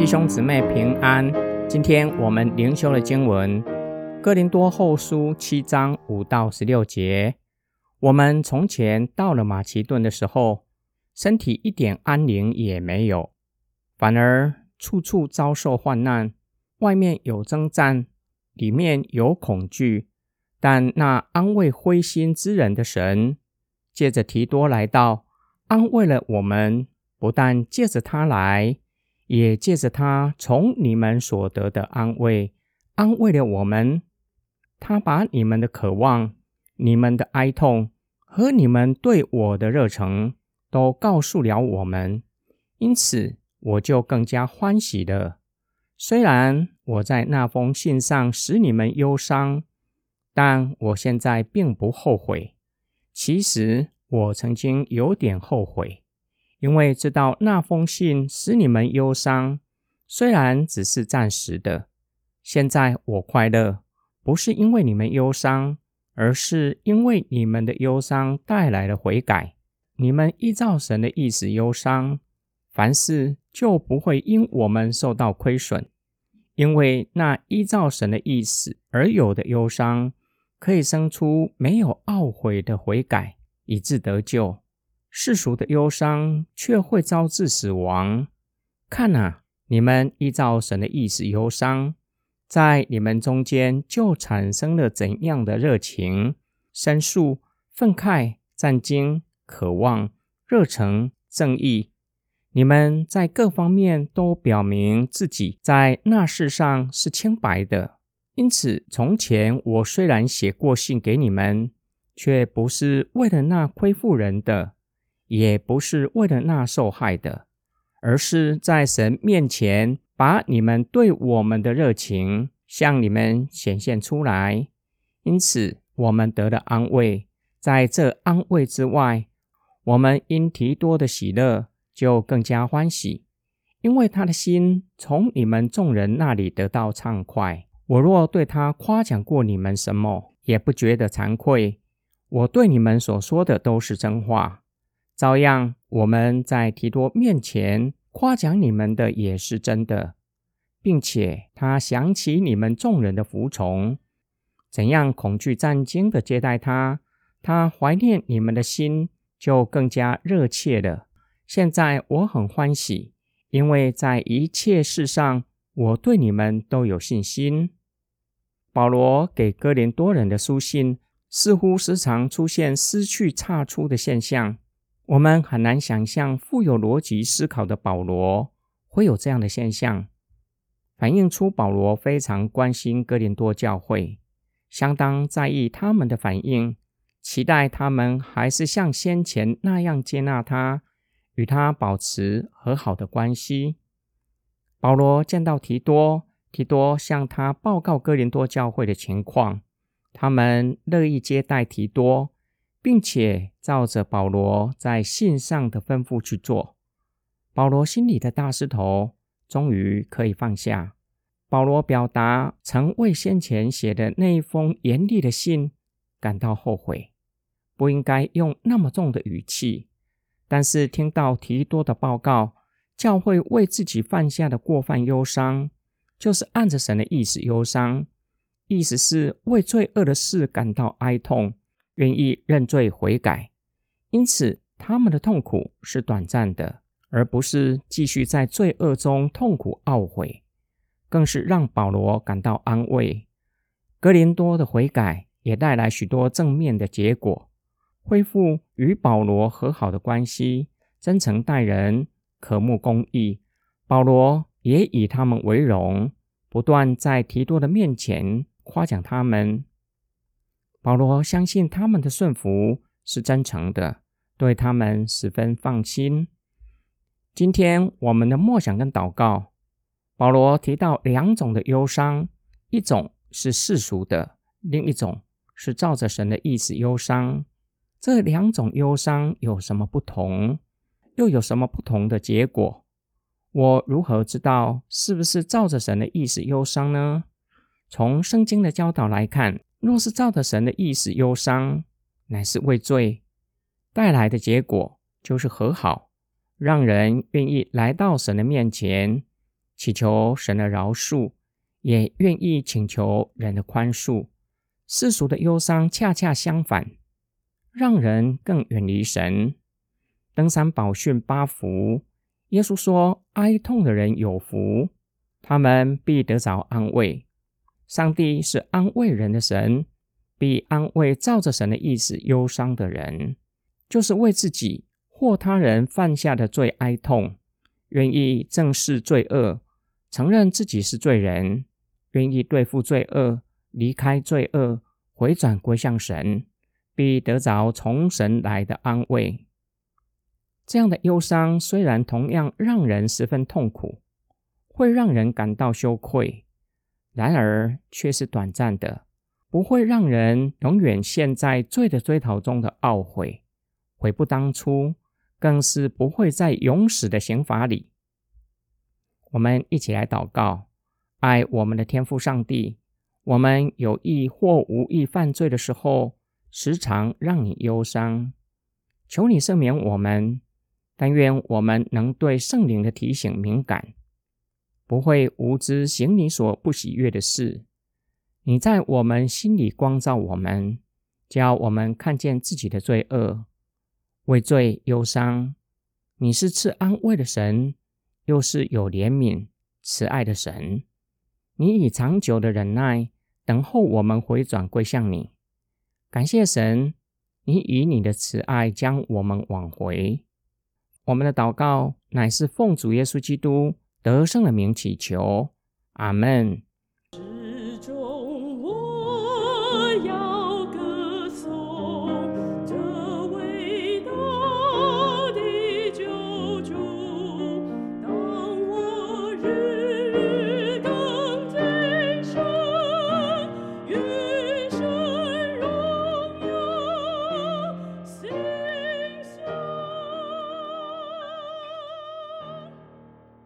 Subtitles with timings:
[0.00, 1.30] 弟兄姊妹平安。
[1.68, 3.62] 今天我们灵修的经文
[4.22, 7.34] 《哥林多后书》七章五到十六节。
[7.98, 10.64] 我们从前到了马其顿的时候，
[11.14, 13.30] 身体一点安宁也没有，
[13.98, 16.32] 反而处处遭受患难，
[16.78, 18.06] 外面有征战，
[18.54, 20.08] 里面有恐惧。
[20.58, 23.36] 但那安慰灰心之人的神，
[23.92, 25.26] 借着提多来到，
[25.66, 26.86] 安慰了我们。
[27.18, 28.78] 不但借着他来。
[29.30, 32.52] 也借着他从你们所得的安慰，
[32.96, 34.02] 安慰了我们。
[34.80, 36.34] 他把你们的渴望、
[36.74, 40.34] 你们的哀痛和你们对我的热诚，
[40.68, 42.24] 都告诉了我们。
[42.78, 45.38] 因此，我就更加欢喜了。
[45.96, 49.62] 虽然我在那封信上使你们忧伤，
[50.34, 52.56] 但我现在并不后悔。
[53.12, 56.02] 其实，我曾经有点后悔。
[56.60, 59.58] 因为知道那封信使你们忧伤，
[60.06, 61.88] 虽然只是暂时的，
[62.42, 63.80] 现在我快乐，
[64.22, 65.78] 不是因为你们忧伤，
[66.14, 69.54] 而是因为你们的忧伤带来了悔改。
[69.96, 72.20] 你们依照神的意思忧伤，
[72.70, 75.86] 凡事就不会因我们受到亏损。
[76.54, 80.12] 因为那依照神的意思而有的忧伤，
[80.58, 84.58] 可以生出没有懊悔的悔改，以致得救。
[85.10, 88.28] 世俗的忧伤却会招致死亡。
[88.88, 91.94] 看啊，你们依照神的意思忧伤，
[92.48, 96.36] 在你们中间就产生了怎样的热情、
[96.72, 97.40] 申诉、
[97.74, 100.10] 愤慨、战惊、渴望、
[100.46, 101.90] 热诚、正义？
[102.52, 107.98] 你们在各方面都表明自己在那世上是清白的。
[108.34, 111.70] 因此，从前我虽然写过信给你们，
[112.16, 114.72] 却不是为了那亏负人的。
[115.30, 117.46] 也不是为了那受害的，
[118.02, 124.66] 而是在神面前把你们对我们的热情向你们显现出来，
[125.22, 127.28] 因此我们得了安慰。
[127.60, 129.26] 在这安慰之外，
[129.84, 133.24] 我们因提多的喜乐就更加欢喜，
[133.82, 137.66] 因为他的心从你们众人那里得到畅快。
[137.86, 141.78] 我若对他夸奖过你们什么，也不觉得惭愧。
[142.28, 144.59] 我对你们所说的都是真话。
[145.20, 150.14] 照样，我们在提多面前夸奖你们的也是真的，
[150.80, 153.98] 并且他想起你们众人的服从，
[154.70, 157.00] 怎样恐惧战惊的接待他，
[157.42, 161.06] 他怀念你们的心就更加热切了。
[161.46, 163.12] 现在我很欢喜，
[163.50, 165.44] 因为在一切事上
[165.74, 167.68] 我对你们都有信心。
[168.72, 170.98] 保罗给哥林多人的书信
[171.28, 174.56] 似乎时常出现失去差出的现象。
[175.10, 178.52] 我们很难想象富有逻辑思考的保罗
[178.86, 180.06] 会有这样的现象，
[180.96, 184.20] 反映出保罗非常关心哥林多教会，
[184.68, 186.76] 相当在意他们的反应，
[187.20, 190.82] 期待他们还是像先前那样接纳他，
[191.34, 193.74] 与他保持和好的关系。
[194.78, 196.22] 保罗见到提多，
[196.52, 199.62] 提多向他报告哥林多教会的情况，
[200.12, 202.30] 他们乐意接待提多。
[202.82, 206.76] 并且照着保罗在信上的吩咐去做，
[207.52, 209.16] 保罗心里的大石头
[209.48, 210.94] 终于可以放下。
[211.48, 215.72] 保罗表达曾为先前写的那一封严厉的信
[216.20, 217.10] 感到后悔，
[217.76, 219.88] 不应该用那么重的语气。
[220.46, 222.54] 但是听到提多的报告，
[222.96, 225.70] 教会为自己犯下的过犯忧伤，
[226.18, 228.06] 就是按着神的意思忧伤，
[228.68, 231.54] 意思是为罪恶的事感到哀痛。
[232.00, 233.50] 愿意认罪悔改，
[234.08, 236.80] 因此他们的痛苦是短暂的，
[237.10, 240.42] 而不是继续在罪恶中痛苦懊悔，
[241.10, 243.26] 更是让保罗感到安慰。
[244.00, 247.50] 格林多的悔改也带来许多正面的结果，
[248.02, 250.68] 恢复与保罗和好的关系，
[250.98, 252.06] 真诚待人，
[252.40, 253.40] 渴慕公义。
[253.86, 256.12] 保罗也以他们为荣，
[256.48, 259.64] 不断在提多的面前夸奖他们。
[260.82, 264.00] 保罗相信他们的顺服是真诚的，
[264.38, 266.28] 对他们十分放心。
[267.34, 269.52] 今天我们的默想跟祷告，
[270.16, 272.28] 保罗提到两种的忧伤，
[272.70, 275.20] 一种是世俗的，另一种
[275.54, 277.44] 是照着神的意思忧伤。
[278.00, 280.58] 这两种忧伤有什么不同？
[281.16, 282.86] 又有什么不同的结果？
[283.52, 287.24] 我如何知道是不是照着神的意思忧伤呢？
[287.90, 289.60] 从圣经的教导来看。
[289.80, 291.82] 若是照着神的意思忧伤，
[292.26, 293.22] 乃是为罪
[293.92, 296.10] 带来的结果，就是和好，
[296.56, 299.24] 让人愿意来到神的面前，
[299.76, 301.32] 祈求神的饶恕，
[301.80, 304.28] 也愿意请求人的宽恕。
[304.86, 306.90] 世俗的忧伤恰恰相反，
[307.72, 309.54] 让人更远离神。
[310.34, 312.04] 登山宝训八福，
[312.48, 314.90] 耶稣说：“哀痛的人有福，
[315.40, 317.26] 他们必得着安慰。”
[317.90, 319.84] 上帝是安慰人的神，
[320.38, 323.34] 必安慰照着神的意思忧伤的人，
[323.88, 327.34] 就是为自己或他人犯下的罪哀痛，
[327.88, 329.60] 愿意正视罪恶。
[330.08, 331.64] 承认自己是罪人，
[332.12, 333.42] 愿意对付罪恶，
[333.72, 334.80] 离开罪恶，
[335.12, 336.46] 回转归向神，
[336.94, 339.46] 必得着从神来的安慰。
[340.64, 344.00] 这样的忧伤虽然同样让人十分痛苦，
[344.68, 346.44] 会让人感到羞愧，
[347.12, 349.06] 然而却是短暂的，
[349.50, 353.42] 不会让人永远陷在罪的追逃中的懊悔，
[353.96, 354.94] 悔不当初，
[355.38, 357.88] 更是不会在永死的刑罚里。
[359.32, 360.68] 我们一起来祷告，
[361.18, 362.78] 爱我们的天父上帝。
[363.24, 366.16] 我们有意或无意犯罪的时候，
[366.50, 368.32] 时常让你忧伤，
[369.06, 370.40] 求你赦免我们。
[370.96, 373.94] 但愿我们能对圣灵的提醒敏感，
[374.90, 377.64] 不会无知行你所不喜悦的事。
[378.42, 380.80] 你在我们心里光照我们，
[381.28, 383.44] 叫我们看见自己的罪恶，
[384.24, 385.54] 为罪忧伤。
[386.16, 387.76] 你是赐安慰的神。
[388.24, 389.46] 又是有怜悯、
[389.80, 390.82] 慈爱的神，
[391.54, 393.10] 你以长久的忍耐
[393.44, 395.30] 等候我们回转归向你。
[396.10, 396.94] 感谢神，
[397.44, 400.24] 你以你的慈爱将我们挽回。
[401.04, 405.50] 我们的祷告乃是奉主耶稣基督得胜的名祈求，
[405.94, 406.62] 阿门。